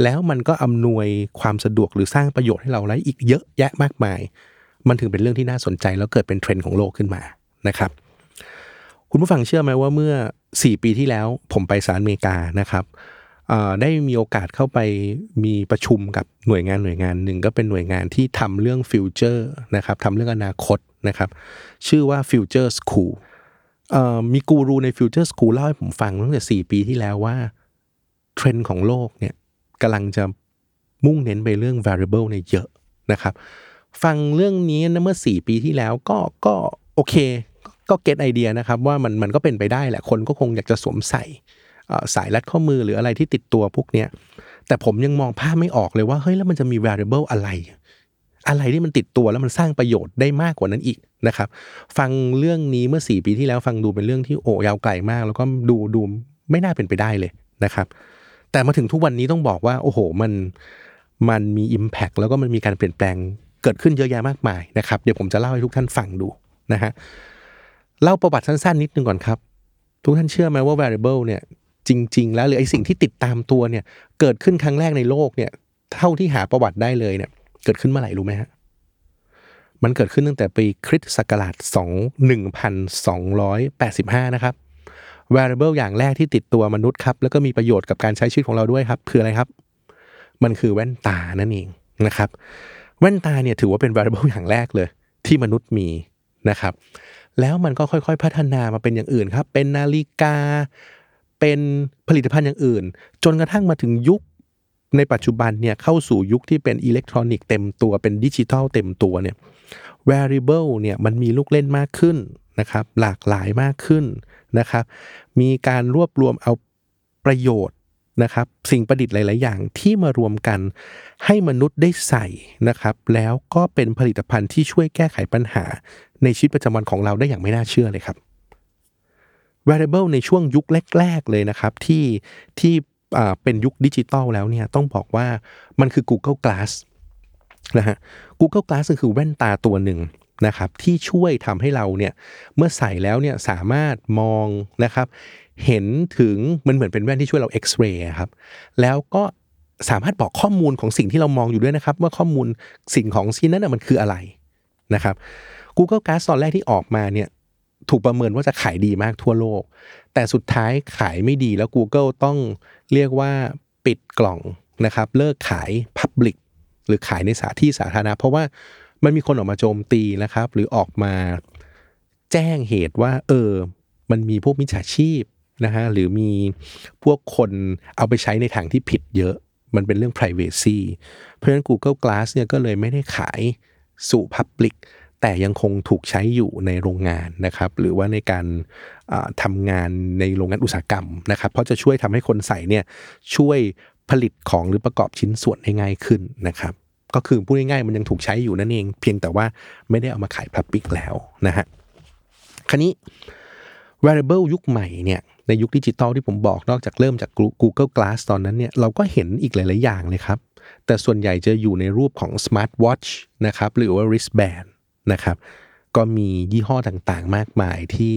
[0.03, 1.07] แล้วมันก็อำนวย
[1.39, 4.19] ความสะดวกหรือสร้างประโยชน์ให้เราได้อีกเยอะแยะมากมาย
[4.87, 7.21] มันถึงเป็นเรื่องที่น่าสนใจแล้วเกิดเป็นเทรนด์ของโลกขึ้นมา
[7.67, 7.91] นะครับ
[9.11, 10.13] คุณผู้ฟังเชื่อไหมว่าเมื่อ
[10.49, 12.83] 4 ปีที่แล้วผมไปสหรัฐอเมริกานะครับ
[13.81, 14.79] ได้มีโอกาสเข้าไป
[15.43, 21.29] มีประชุมกับหน่วยงานหน่วยงานหนึ่งก็เป็นหน่วยงานที่ทำเรื่อง future นะครับทำเรื่องอนาคตนะครับ
[21.87, 23.13] ชื่อว่า Future School
[24.33, 27.35] มีกูรูในฟิวเจอร์สกูลเล่าให้ผมฟังตั้งแต่สี่ปีที่แล้วว่า
[28.35, 29.33] เทรนด์ของโลกเนี่ย
[29.81, 30.23] กำลังจะ
[31.05, 32.67] มุ่งเน้นไปเรื่อง wearable เนี่ยเยอะ
[33.11, 33.33] นะครับ
[34.03, 36.55] ฟังเรื่องนี้นะเมื่อสี่ปีที่แล้วก็ก็
[36.95, 37.15] โอเค
[37.89, 41.23] ก็เก็ตไอเดียนะครับว่ามันมันก็เป็นไปได้แหละคนก็คงอยากจะสวมใส่
[42.15, 44.07] สายรัดข้อมือหรืออะไรที่ติดตัวพวกเนี้ย
[44.67, 47.49] แต่ผมยังมองภาพไม่ออกเลยว่าเฮ้ยแล้วมันจะมี variable อะไร
[48.49, 51.47] อะไรที่มันติดตัวแล้วมันสร้างประโยชน์ได้มากกว่านั้นอีกนะครับ
[51.97, 56.01] ฟังเรื่องนี้เมื่อสี่ปีที่แล้วฟังดูเป็นเรื่องที่โอ้ยาวไกลมาก แล้วก็ดูดู
[56.51, 57.31] ไม่น่าเป็นไปได้เลย
[57.63, 57.87] นะครับ
[58.51, 60.31] แต่มาถึงทุกวันนี้ต้องบอกว่า โอ้โหมัน
[61.29, 63.15] มันมี Impact แล้วก็มันมีการเปลี่ยนแปลง
[63.63, 66.27] เกิดขึ้นเยอะแยะมากมายนะครับเดี๋ยวผมจะเล่าให้ทุกท่านฟังดู
[66.73, 66.91] นะฮะ
[68.03, 69.37] เล่าประวัติสั้นๆ นิดนึงก่อนครับ
[70.03, 71.41] ทุกท่านเชื่อไหมว่า variable เนี่ย
[71.89, 73.83] จริง ๆ แล้วหรือไอสิ่งที่ติดตามตัวเนี่ย
[74.19, 75.51] เกิดขึ้นครั้งแรกในโลกเนี่ย
[75.95, 77.29] เท่าที่หาประวัติได้เลยเนี่ย
[77.65, 78.49] เกิดขึ้นเมื่อไหร่รู้ไหมฮะ
[79.83, 82.29] มันเกิดขึ้นตั้งแต่ปีคริสต์ศักราช2
[83.49, 84.53] 1285 นะครับ
[85.35, 89.47] variable อย่างแรกที่ติดตัวมนุษย์ครับ แล้วก็มีประโยชน์กับการใช้ชีวิตของเราด้วยครับคืออะไรครับ
[90.43, 91.67] มันคือแว่นตานั่นเอง
[92.07, 92.29] นะครับ
[92.99, 94.87] แว่นตาเนี่ยถือว่าเป็น variable อย่างแรกเลย
[95.25, 95.87] ที่มนุษย์มี
[96.49, 96.73] นะครับ
[97.39, 100.35] แล้วมันก็ค่อยๆพัฒนามาเป็นอย่างอื่นครับ เป็นนาฬิกา
[101.39, 101.59] เป็น
[102.07, 102.83] ผลิตภัณฑ์อย่างอื่น
[103.23, 104.21] จนกระทั่งมาถึงยุค
[104.97, 109.35] ในปัจจุบันเนี่ยเข้าสู่ยุคที่เป็นอิเล็กทรอนิกส์เต็มตัวเป็นดิจิทัลเต็มตัวเนี่ย
[110.09, 112.17] variable เนี่ยมันมีลูกเล่นมากขึ้น
[112.59, 114.05] นะครับ หลากหลายมากขึ้น
[114.59, 114.83] นะครับ
[115.39, 116.51] มีการรวบรวมเอา
[117.25, 117.77] ประโยชน์
[118.23, 120.59] นะครับ สิ่งประดิษฐ์หลาย ๆ อย่างที่มารวมกัน
[121.25, 122.25] ให้มนุษย์ได้ใส่
[122.67, 125.65] นะครับ แล้วก็เป็นผลิตภัณฑ์ที่ช่วยแก้ไขปัญหา
[126.23, 128.17] ในชีวิตประจำวันของเราได้อย่างไม่น่าเชื่อเลยครับ
[129.69, 130.65] variable ในช่วงยุค
[130.97, 132.05] แรก ๆ เลยนะครับ ที่
[132.59, 132.73] ที่
[133.43, 135.27] เป็นยุคดิจิตอลแล้วเนี่ยต้องบอกว่า
[135.79, 136.71] มันคือ Google Glass
[137.77, 137.97] นะฮะ
[138.39, 139.99] Google Glass ก็คือแว่นตาตัวหนึ่ง
[140.47, 142.13] นะครับที่ช่วยทำให้เราเนี่ย
[142.55, 144.47] เมื่อใส่แล้วเนี่ยสามารถมอง
[144.83, 145.07] นะครับ
[145.65, 145.85] เห็น
[146.19, 146.37] ถึง
[146.67, 148.29] มันเหมือนเป็นแว่นที่ช่วยเราเอ็กซเรย์ครับ
[148.81, 149.23] แล้วก็
[149.89, 152.47] สามารถบอกข้อมูลของสิ่งที่เรามองอยู่ด้วยนะครับ ว่าข้อมูล
[152.95, 154.15] สิ่งของชิ้นนั้นมันคืออะไร
[154.93, 155.15] นะครับ
[155.77, 157.27] Google Glass ตอนแรกที่ออกมาเนี่ย
[157.89, 159.63] ถูกประเมินว่าจะขายดีมากทั่วโลก
[160.13, 162.37] แต่สุดท้ายขายไม่ดีแล้ว Google ต้อง
[162.93, 163.31] เรียกว่า
[163.85, 164.39] ปิดกล่อง
[164.85, 166.37] นะครับ เลิกขาย Public
[166.87, 168.43] หรือขายในสาที่สาธารณะ เพราะว่า
[169.03, 171.13] มันมีคนออกมาโจมตีนะครับ หรือออกมา
[172.31, 173.51] แจ้งเหตุว่า เออ
[174.11, 175.23] มันมีพวกมิจฉาชีพ
[175.65, 176.31] นะฮะหรือมี
[177.03, 177.51] พวกคน
[177.97, 179.35] เอาไปใช้ในทางที่ผิดเยอะ
[179.75, 180.77] มันเป็นเรื่อง privacy
[181.35, 183.41] เพราะฉะนั้น Google Glass เนี่ยก็เลยไม่ได้ขาย
[184.09, 184.75] สู่ Public
[185.21, 188.45] แต่ยังคงถูกใช้อยู่ในโรงงานนะครับหรือว่าในการ
[189.41, 192.83] ทำงานในโรงงานอุตสาหกรรมนะครับเพราะจะช่วยทำให้คนใส่เนี่ย
[193.35, 193.59] ช่วย
[194.09, 196.73] ผลิตของหรือประกอบชิ้นส่วนได้ง่ายขึ้นนะครับ
[197.15, 199.45] ก็คือพูดง่ายๆมันยังถูกใช้อยู่นั่นเอง เพียงแต่ว่า
[199.89, 201.13] ไม่ได้เอามาขายพับปิกแล้ว
[201.47, 201.65] นะฮะ
[202.69, 202.91] คันนี้
[204.05, 210.39] wearable ยุคใหม่เนี่ยในยุคดิจิตอลที่ผมบอกนอกจากเริ่มจาก Google Glass ตอนนั้นเนี่ยเราก็เห็นอีกหลาย ๆ อย่างเลยครับ
[210.85, 213.07] แต่ส่วนใหญ่จะอยู่ในรูปของ Smart Watch
[213.47, 214.67] นะครับหรือว่า wristband
[215.13, 215.37] นะครับ
[215.95, 218.15] ก็มียี่ห้อต่างๆ มากมายที่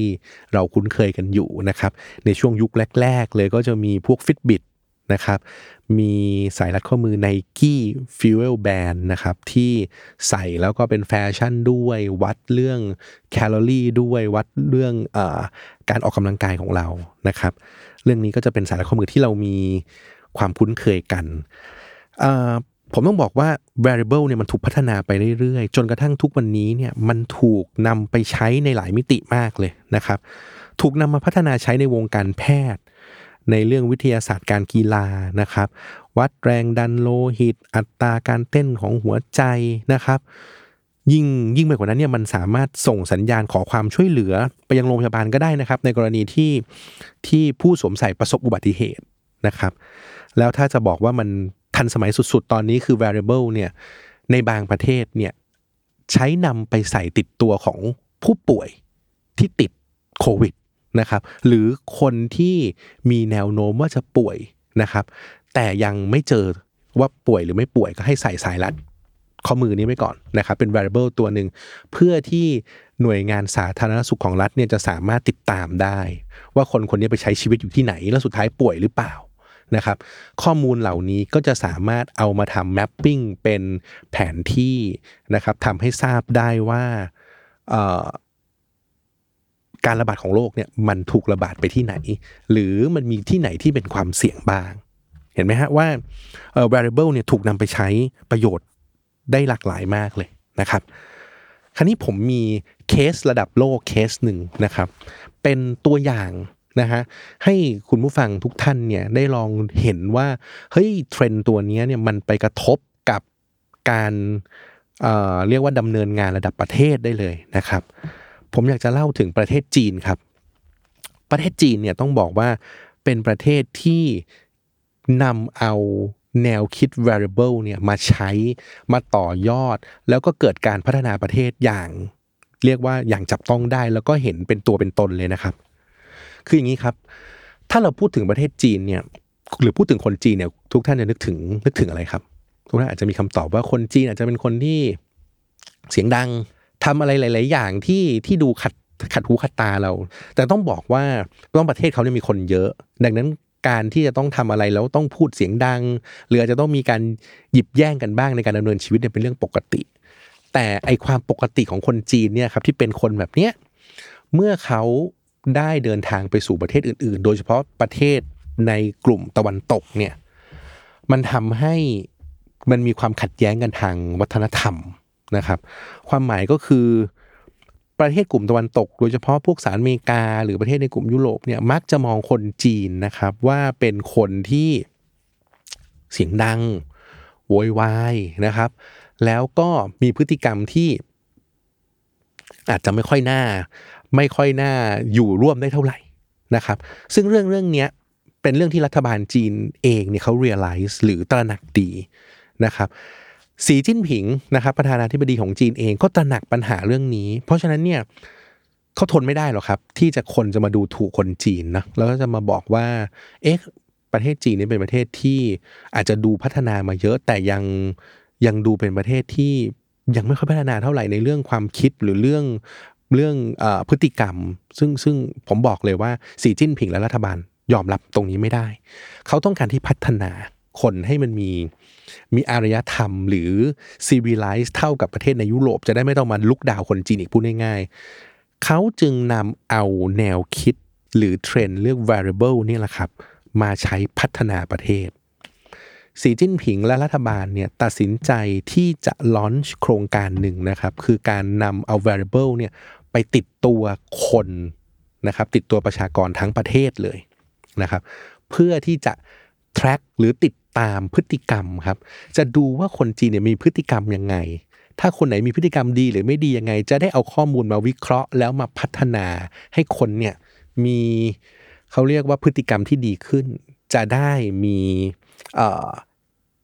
[0.52, 1.92] เราคุ้นเคยกันอยู่นะครับ
[2.24, 2.70] ในช่วงยุค
[3.00, 4.62] แรก ๆ เลยก็จะมีพวก Fitbit
[5.12, 5.38] นะครับ
[5.98, 6.14] มี
[6.58, 7.74] สายรัดข้อมือ Nike
[8.18, 9.72] Fuel Band นะครับ ที่
[10.28, 12.80] ใส่แล้วก็เป็นแฟชั่นด้วย วัดเรื่อง
[13.32, 15.18] แคลอรี่ด้วย วัดเรื่องอ
[15.90, 16.86] การออกกำลังกายของเรา
[17.28, 17.52] นะครับ
[18.04, 19.56] เรื่องนี้ก็จะเป็นสายรัดข้อมือที่เรามี
[20.38, 21.24] ความคุ้นเคยกัน
[22.94, 23.48] ผมต้องบอกว่า
[23.86, 30.18] variable เนี่ยมันถูกพัฒนาไปเรื่อยๆ จนกระทั่งทุกวันนี้เนี่ยมันถูกนำไปใช้ในหลายมิติมากเลยนะครับ
[30.80, 32.42] ถูกนำมาพัฒนาใช้ในวงการแพ
[32.74, 32.82] ทย์
[33.50, 35.06] ในเรื่องวิทยาศาสตร์การกีฬา
[35.40, 35.68] นะครับ
[36.18, 37.08] วัดแรงดันโล
[37.38, 39.42] หิต อัตราการเต้นของหัวใจ
[39.92, 40.20] นะครับ
[41.12, 44.34] ยิ่งยิ่งไปกว่านั้นเนี่ยมันสามารถส่งสัญญาณขอความช่วยเหลือ
[44.66, 46.52] ไปยังโรงพยาบาลก็ได้นะครับ ในกรณีที่
[47.28, 49.04] ที่ผู้สวมใส่ประสบอุบัติเหตุ
[49.46, 49.72] นะครับ
[50.38, 51.28] แล้วถ้าจะบอกว่ามัน
[51.76, 53.70] ทันสมัยสุดๆ ตอนนี้คือ variable เนี่ย
[54.30, 55.32] ในบางประเทศเนี่ย
[56.12, 57.78] ใช้นำไปใส่ติดตัวของ
[58.22, 58.68] ผู้ป่วย
[59.38, 59.70] ที่ติด
[60.20, 60.54] โควิด
[61.00, 61.66] นะครับหรือ
[62.00, 62.56] คนที่
[63.10, 64.36] มีแนวโน้มว่าจะป่วย
[64.82, 65.04] นะครับ
[65.54, 66.46] แต่ยังไม่เจอ
[66.98, 68.74] ว่าป่วยหรือไม่ป่วยก็ให้ใส่สายรัด
[69.46, 71.48] ข้อมือนี้ไว้ก่อนนะครับ เป็น variable ตัวหนึ่ง
[71.92, 72.46] เพื่อที่
[73.02, 76.00] หน่วยงานสาธารณสุขของรัฐเนี่ยจะสามารถติดตามได้
[76.54, 79.12] ว่าคนคนนี้ไปใช้ชีวิตอยู่ที่ไหน แล้วสุดท้ายป่วยหรือเปล่า
[79.76, 79.96] นะครับ
[80.42, 83.62] ข้อมูลเหล่านี้ก็จะสามารถเอามาทำแมปปิ้งเป็น
[84.12, 84.78] แผนที่
[85.34, 86.84] นะครับทำให้ทราบได้ว่า
[89.86, 91.94] การระบาดของโรคเนี่ยมันถูกระบาดไปที่ไหน
[92.52, 94.72] หรือมันมีที่ไหนที่เป็นความเสี่ยงบ้าง
[95.34, 95.86] เห็นไหมฮะว่า
[96.72, 97.88] variable เนี่ยถูกนำไปใช้
[98.30, 98.66] ประโยชน์
[99.32, 100.28] ได้หลากหลายมากเลย
[100.60, 100.82] นะครับ
[101.76, 102.42] คราวนี้ผมมี
[102.88, 104.88] เคสระดับโลกเคสหนึ่งนะครับ
[105.42, 106.30] เป็นตัวอย่าง
[106.80, 107.02] นะฮะ
[107.44, 107.54] ให้
[107.88, 109.50] คุณผู้ฟังทุกท่านเนี่ยได้ลอง
[109.82, 110.26] เห็นว่า
[110.72, 112.78] เฮ้ยเทรนตัวนี้เนี่ยมันไปกระทบ
[113.10, 113.22] กับ
[113.90, 114.12] การ
[115.02, 117.82] เเรียกว่าดำเนินงานระดับประเทศได้เลยนะครับ
[118.54, 120.18] ผมอยากจะเล่าถึงประเทศจีนครับ
[121.30, 122.48] ประเทศจีนเนี่ยต้องบอกว่า
[123.04, 124.04] เป็นประเทศที่
[125.22, 125.74] นำเอา
[126.44, 128.30] แนวคิด variable เนี่ยมาใช้
[128.92, 131.88] มาต่อยอด แล้วก็เกิดการพัฒนาประเทศอย่าง
[132.64, 135.54] เรียกว่าอย่างจับต้องได้แล้วก็เห็นเป็นตัวเป็นตนเลยนะครับ
[136.46, 136.94] คืออย่างนี้ครับ
[137.70, 139.02] ถ้าเราพูดถึงประเทศจีนเนี่ย
[139.62, 142.22] หรือพูดถึงคนจีนเนี่ยทุกท่านจะนึกถึงนึกถึงอะไรครับ
[142.68, 144.80] ทุกท่านอาจจะมีคำตอบว่าคนจีนอาจจะเป็นคนที่
[145.90, 146.28] เสียงดัง
[146.84, 148.72] ทำอะไรหลาย ๆ อย่างที่ที่ดูขัด
[149.14, 149.92] ขัดหูขัดตาเรา
[150.34, 151.04] แต่ต้องบอกว่า
[151.58, 152.68] ต้องประเทศเขาเนี่ยมีคนเยอะ
[153.04, 153.28] ดังนั้น
[153.68, 155.82] การที่จะต้องทำอะไรแล้วต้องพูดเสียงดัง
[156.28, 157.00] หรืออาจจะต้องมีการ
[157.52, 159.82] หยิบแย่งกันบ้างในการดำเนินชีวิตเนี่ยเป็นเรื่องปกติ
[160.54, 163.52] แต่ไอความปกติของคนจีนเนี่ยครับที่เป็นคนแบบเนี้ย
[164.34, 164.82] เมื่อเขา
[165.56, 168.20] ได้เดินทางไปสู่ประเทศอื่น ๆ โดยเฉพาะประเทศ
[168.68, 168.72] ใน
[169.06, 170.14] กลุ่มตะวันตกเนี่ย
[171.10, 171.74] มันทำให้
[172.70, 174.74] มันมีความขัดแย้งกันทางวัฒนธรรม
[175.36, 175.58] นะครับ
[176.08, 176.88] ความหมายก็คือ
[178.00, 184.70] ประเทศกลุ่มตะวันตก โดยเฉพาะพวกสหรัฐอเมริกา หรือประเทศในกลุ่มยุโรปเนี่ยมักจะมองคนจีนนะครับว่าเป็นคนที่
[186.12, 186.60] เสียงดัง
[187.48, 188.14] โวยวาย
[188.46, 188.70] นะครับ
[189.24, 189.68] แล้วก็
[190.02, 190.90] มีพฤติกรรมที่
[192.70, 193.42] อาจจะไม่ค่อยน่า
[194.16, 194.72] ไม่ค่อยน่า
[195.14, 195.98] อยู่ร่วมได้เท่าไหร่
[196.56, 196.78] นะครับ
[197.14, 197.86] ซึ่งเรื่องเรื่องนี้
[198.42, 201.90] เป็นเรื่องที่รัฐบาลจีนเองเนี่ยเขา realize หรือตระหนักดี
[202.64, 202.88] นะครับ
[203.66, 208.00] สีจิ้นผิงนะครับประธานาธิบดีของจีนเองก็ตระหนักปัญหาเรื่องนี้ เพราะฉะนั้นเนี่ย
[208.96, 212.86] เขาทนไม่ได้หรอกครับ ที่จะคนจะมาดูถูกคนจีนนะแล้วก็จะมาบอกว่า
[213.42, 213.58] เอ๊ะ
[214.12, 215.40] ประเทศจีนนี่เป็นประเทศที่
[215.94, 217.62] อาจจะดูพัฒนามาเยอะแต่ยัง
[218.46, 219.54] ยังดูเป็นประเทศที่
[220.16, 222.44] ยังไม่ค่อยพัฒนาเท่าไหร่ในเรื่องความคิดหรือเรื่อง
[223.14, 224.36] เรื่องอพฤติกรรม
[224.78, 225.16] ซึ่งซึ่ง
[225.48, 226.10] ผมบอกเลยว่า
[226.42, 227.36] สีจิ้นผิงและรัฐบาล
[227.72, 228.66] ยอมรับตรงนี้ไม่ได้
[229.26, 230.30] เขาต้องการที่พัฒนา
[230.80, 231.50] คนให้มันมี
[232.34, 233.50] มีอารยธรรมหรือ
[234.06, 239.84] ซีวิไลซ์เท่ากับประเทศในยุโรป จะได้ไม่ต้องมาลุกดาวคนจีนอีกพูดง่ายๆ เขาจึงนำเอา
[240.18, 240.74] แนวคิด
[241.16, 243.10] หรือเทรนด์เรื่อง variable นี่แหละครับ
[243.62, 245.08] มาใช้พัฒนาประเทศ
[246.22, 248.32] สีจิ้นผิงและรัฐบาลเนี่ยตัดสินใจ
[248.72, 252.72] ที่จะลอนช์โครงการหนึ่งนะครับ คือการนำเอา variable เนี่ย
[253.12, 253.82] ไปติดตัว
[254.26, 254.48] คน
[255.28, 257.18] นะครับ ติดตัวประชากรทั้งประเทศเลย
[257.82, 258.02] นะครับ
[258.50, 259.12] เพื่อที่จะ
[259.78, 261.98] track หรือติดตามพฤติกรรมครับ
[262.36, 264.36] จะดูว่าคนจีนเนี่ยมีพฤติกรรมยังไง
[265.00, 269.26] ถ้าคนไหนมีพฤติกรรมดีหรือไม่ดียังไง จะได้เอาข้อมูลมาวิเคราะห์ แล้วมาพัฒนา
[269.74, 270.34] ให้คนเนี่ย
[270.84, 271.00] มี
[271.92, 273.46] เขาเรียกว่าพฤติกรรมที่ดีขึ้น
[273.94, 274.32] จะได้
[274.64, 274.78] มี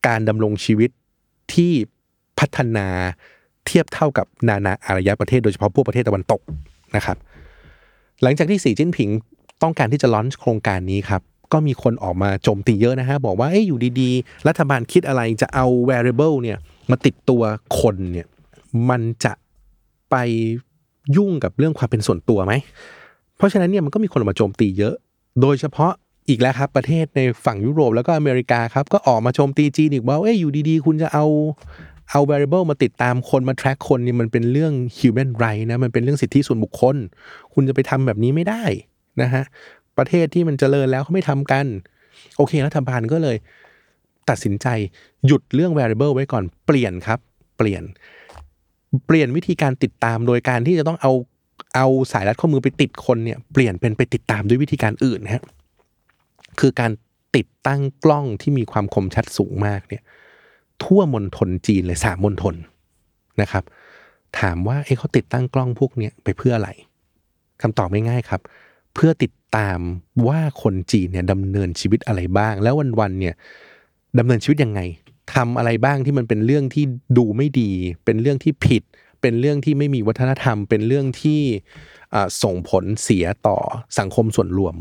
[0.07, 0.91] การดำรงชีวิต
[1.55, 1.73] ที่
[2.39, 2.89] พัฒนา
[3.69, 6.41] เทียบเท่ากับนานาอารยประเทศโดยเฉพาะพวกประเทศตะวันตก
[6.97, 7.17] นะครับ
[8.23, 9.09] หลังจากที่สีจิ้นผิง
[9.63, 16.59] ต้องการที่จะล้อนโครงการนี้ครับก็มีคนออกมาโจมตีเยอะนะฮะ บอกว่าเอ้ยอยู่ดีๆ รัฐบาลคิดอะไรจะเอา variable เนี่ย
[16.91, 17.43] มาติดตัว
[17.81, 18.27] คนเนี่ย
[18.91, 19.33] มันจะ
[20.11, 20.17] ไป
[21.17, 22.53] ยุ่งกับเรื่องความเป็นส่วนตัวไหม
[23.37, 24.95] เพราะฉะนั้นเนี่ยมันก็มีคนออกมาโจมตีเยอะ
[25.41, 25.93] โดยเฉพาะ
[26.29, 31.25] อีกแล้วครับ ประเทศในฝั่งยุโรปแล้วก็อเมริกาครับ ก็ออกมาโจมตีจีนอีกว่าเอ้ยอยู่ดีๆ คุณจะเอา
[32.11, 36.97] เอา variable มาติดตามคนมา track คนนี่มันเป็นเรื่อง human right นะมันเป็นเรื่องสิทธิส่วนบุคคล
[37.55, 38.65] คุณจะไปทำแบบนี้ไม่ได้
[39.23, 39.45] นะฮะ
[39.99, 41.67] ประเทศที่มันเจริญแล้วเขาไม่ทำกัน
[42.37, 43.37] โอเครัฐบาลก็เลย
[44.29, 44.67] ตัดสินใจ
[45.27, 47.19] หยุดเรื่อง variable ไว้ก่อนเปลี่ยนครับ
[47.57, 47.83] เปลี่ยน
[49.07, 51.13] เปลี่ยนวิธีการติดตามโดยการที่จะต้องเอา
[51.77, 55.43] เอาสายรัดข้อมือไปติดคนเนี่ยเปลี่ยนเป็นไปติดตามด้วยวิธีการอื่นนะฮะ
[56.61, 56.93] คือการ
[57.37, 60.03] ติดตั้งกล้องที่มีความคมชัดสูงมากเนี่ย
[60.85, 62.55] ทั่วมณฑลจีนเลยสามมณฑล
[63.41, 63.65] นะครับ
[64.41, 66.71] ถามว่าเอ้เขาติดตั้งกล้องพวกนี้ไปเพื่ออะไร
[67.63, 68.41] คำตอบไม่ง่ายครับ
[68.95, 69.79] เพื่อติดตาม
[70.29, 73.35] ว่าคนจีนเนี่ยดำเนินชีวิตอะไรบ้าง แล้ววันๆเนี่ย
[74.19, 74.81] ดำเนินชีวิตยังไง
[75.35, 76.85] ทำอะไรบ้างที่มันเป็นเรื่องที่
[77.19, 77.71] ดูไม่ดี
[78.05, 78.83] เป็นเรื่องที่ผิด
[79.21, 81.41] เป็นเรื่องที่ไม่มีวัฒนธรรม เป็นเรื่องที่
[82.15, 83.57] อ่าส่งผลเสียต่อ
[83.99, 84.75] สังคมส่วนรวม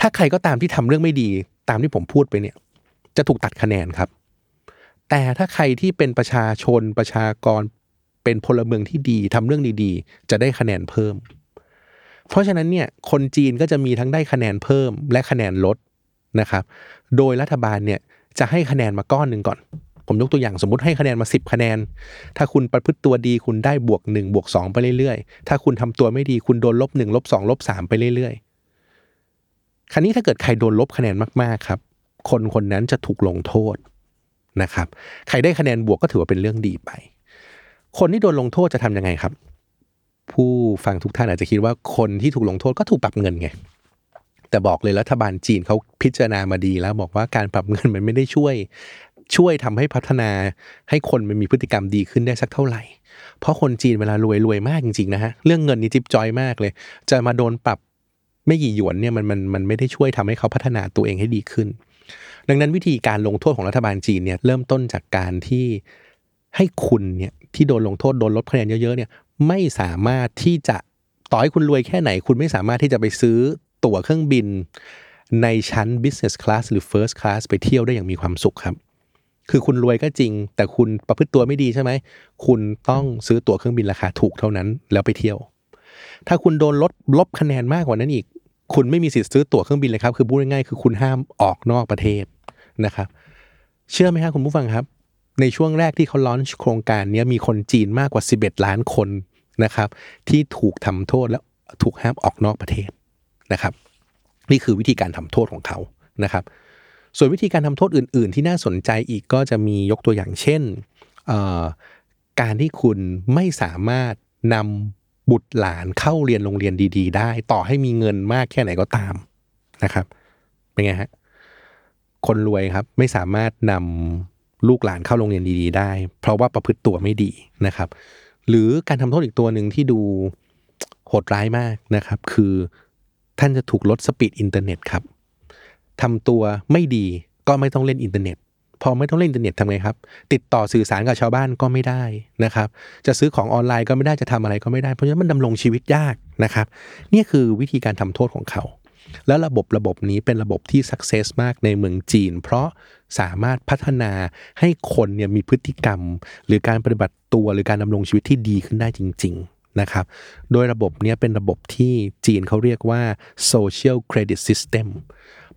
[0.00, 1.28] ถ้าใครก็ตามที่ทำเรื่องไม่ดี
[1.70, 2.56] ตามที่ผมพูดไปเนี่ย
[3.16, 4.08] จะถูกตัดคะแนนครับ
[5.16, 7.62] แต่ถ้าใครที่เป็นประชาชนประชากร
[8.24, 11.14] เป็นพลเมืองที่ดีทำเรื่องดีๆ จะได้คะแนนเพิ่ม
[12.28, 15.76] เพราะฉะนั้นเนี่ยคนจีนก็จะมีทั้งได้คะแนนเพิ่มและคะแนนลด
[16.40, 16.62] นะครับ
[17.16, 18.00] โดยรัฐบาลเนี่ย
[18.38, 19.58] จะให้คะแนนมาก้อนหนึ่งก่อน
[20.06, 21.78] ผมยกตัวอย่างสมมติให้คะแนนมา 10 คะแนน
[22.36, 31.78] ถ้าคุณประพฤติตัวดีคุณได้บวก1บวก2ไปเรื่อยๆ ถ้าคุณทำตัวไม่ดีคุณโดนลบ1ลบ2ลบ3ไปเรื่อยๆ คราวนี้ถ้าเกิดใครโดนลบคะแนนมากๆครับ
[32.30, 33.76] คนคนนั้นจะถูกลงโทษ
[34.62, 34.86] นะครับ
[35.28, 36.90] ใครได้คะแนนบวกก็ถือว่าเป็นเรื่องดีไป
[37.98, 39.32] คนที่โดนลงโทษจะทำยังไงครับ
[40.32, 40.50] ผู้
[40.84, 43.48] ฟังทุกท่านอาจจะคิดว่าคนที่ถูกลงโทษก็ถูกปรับเงินไง
[44.50, 48.54] แต่บอกเลยรัฐบาลจีนเขาพิจารณามาดีแล้ว บอกว่าการปรับเงินมันไม่ได้ช่วย
[49.36, 50.30] ช่วยทำให้พัฒนา
[50.90, 52.82] ให้คนมันมีพฤติกรรมดีขึ้นได้สักเท่าไหร่
[53.40, 56.72] เพราะคนจีนเวลารวยรวยมากจริงๆนะฮะ เรื่องเงินนี่จิ๊บจอยมากเลย
[57.10, 57.78] จะมาโดนปรับ
[58.46, 61.68] ไม่กี่หยวนเนี่ยมันมันมันไม่ได้ช่วยทำให้เขาพัฒนาตัวเองให้ดีขึ้น
[62.48, 65.66] ดังนั้นวิธีการลงโทษของรัฐบาลจีนเนี่ยเริ่มต้นจากการที่
[66.56, 69.10] ให้คุณเนี่ยที่โดนลงโทษโดนลดคะแนนเยอะๆเนี่ย
[69.48, 70.76] ไม่สามารถที่จะ
[71.32, 73.38] ต่อให้คุณรวยแค่ไหน คุณไม่สามารถที่จะไปซื้อ
[73.84, 74.46] ตั๋วเครื่องบิน
[75.42, 78.74] ในชั้น business class หรือ first class ไปเที่ยวได้อย่างมีความสุขครับ
[79.50, 81.90] คือคุณรวยก็จริง แต่คุณประพฤติตัวไม่ดีใช่ไหม
[82.46, 85.38] คุณต้องซื้อตั๋วเครื่องบินราคาถูกเท่านั้น แล้วไปเที่ยว
[86.28, 88.24] ถ้าคุณโดนลดลบคะแนนมากกว่านั้นอีก
[88.74, 92.24] คุณไม่มีสิทธิ์ซื้อตั๋วเครื่องบินเลยครับ คือพูดง่ายๆคือคุณห้ามออกนอกประเทศ
[92.84, 93.08] นะครับ
[93.92, 94.84] เชื่อไหมครับคุณผู้ฟังครับ
[95.40, 99.08] ในช่วงแรกที่เขาลอนช์โครงการนี้มีคนจีนมากกว่า 11 ล้านคน
[99.64, 99.88] นะครับ
[100.28, 101.42] ที่ถูกทำโทษแล้ว
[101.82, 102.90] ถูกห้ามออกนอกประเทศ
[103.52, 103.72] นะครับ
[104.50, 105.78] นี่คือวิธีการทำโทษของเขา
[106.24, 106.44] นะครับ
[107.18, 110.62] ส่วนวิธีการทำโทษอื่น ๆ ที่น่าสนใจอีกก็จะมียกตัวอย่างเช่น
[112.40, 112.98] การที่คุณ
[113.34, 114.14] ไม่สามารถ
[114.54, 119.14] นำบุตรหลานเข้าเรียนโรงเรียนดี ๆ ได้ ต่อให้มีเงินมากแค่ไหนก็ตาม
[119.84, 120.06] นะครับ
[120.72, 121.10] เป็นไงฮะ
[122.26, 127.30] คนรวยครับไม่สามารถนำลูกหลานเข้าโรงเรียนดีๆ ได้ เพราะว่าประพฤติตัวไม่ดี
[127.66, 127.88] นะครับ
[128.48, 130.00] หรือการทำโทษอีกตัวหนึ่งที่ดู
[131.08, 132.52] โหดร้ายมากนะครับ คือ
[133.38, 135.02] ท่านจะถูกลด speed อินเทอร์เน็ตครับ
[136.02, 137.06] ทำตัวไม่ดี
[137.48, 138.36] ก็ไม่ต้องเล่นอินเทอร์เน็ต
[138.82, 139.96] พอไม่ต้องเล่นอินเทอร์เน็ตทำไงครับ
[140.32, 142.02] ติดต่อสื่อสารกับชาวบ้านก็ไม่ได้
[142.44, 142.68] นะครับ
[143.06, 146.66] จะซื้อของออนไลน์ก็ไม่ได้จะทำอะไรก็ไม่ได้ เพราะฉะนั้นมันดำรงชีวิตยากนะครับ
[147.14, 148.62] นี่คือวิธีการทำโทษของเขา
[149.26, 152.68] แล้วระบบระบบนี้เป็นระบบที่สักเซสมากในเมืองจีน เพราะ
[153.18, 154.12] สามารถพัฒนา
[154.60, 156.00] ให้คนเนี่ยมีพฤติกรรม
[156.46, 160.04] หรือการปฏิบัติตัวหรือการดำรงชีวิตที่ดีขึ้นได้จริง ๆนะครับ
[160.52, 161.94] โดยระบบเนี้ยเป็นระบบที่
[162.26, 163.02] จีนเขาเรียกว่า
[163.52, 164.86] social credit system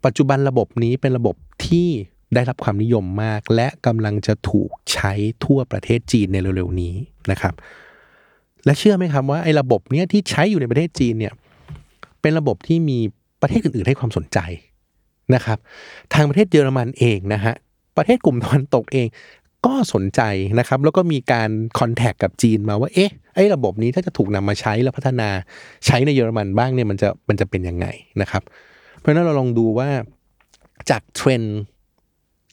[0.06, 1.36] ปัจจุบันระบบนี้เป็นระบบ
[1.68, 1.90] ที่
[2.34, 5.14] ได้รับความนิยมมาก และกำลังจะถูกใช้
[5.46, 6.96] ทั่วประเทศจีนในเร็วๆนี้
[7.32, 7.54] นะครับ
[8.66, 11.34] และเชื่อไหมครับว่าไอ้ระบบเนี้ยที่ใช้อยู่ในประเทศจีนเนี่ย
[12.22, 13.00] เป็นระบบที่มี
[13.42, 14.40] ประเทศอื่นๆให้ความสนใจ
[15.36, 15.58] นะครับ
[16.14, 17.54] ทางประเทศเยอรมันเองนะฮะ
[17.98, 19.08] ประเทศกลุ่มตะวันตกเอง
[19.66, 20.22] ก็สนใจ
[20.60, 25.30] นะครับแล้วก็มีการคอนแทคกับจีนมาว่าเอ๊ะไอ้ระบบนี้ถ้าจะถูกนำมาใช้แล้วพัฒนา
[25.86, 27.88] ใช้ในเยอรมันบ้างเนี่ยมันจะมันจะเป็นยังไง
[28.22, 28.44] นะครับ
[28.98, 29.90] เพราะนั้นเราลองดูว่า
[30.90, 31.60] จากเทรนด์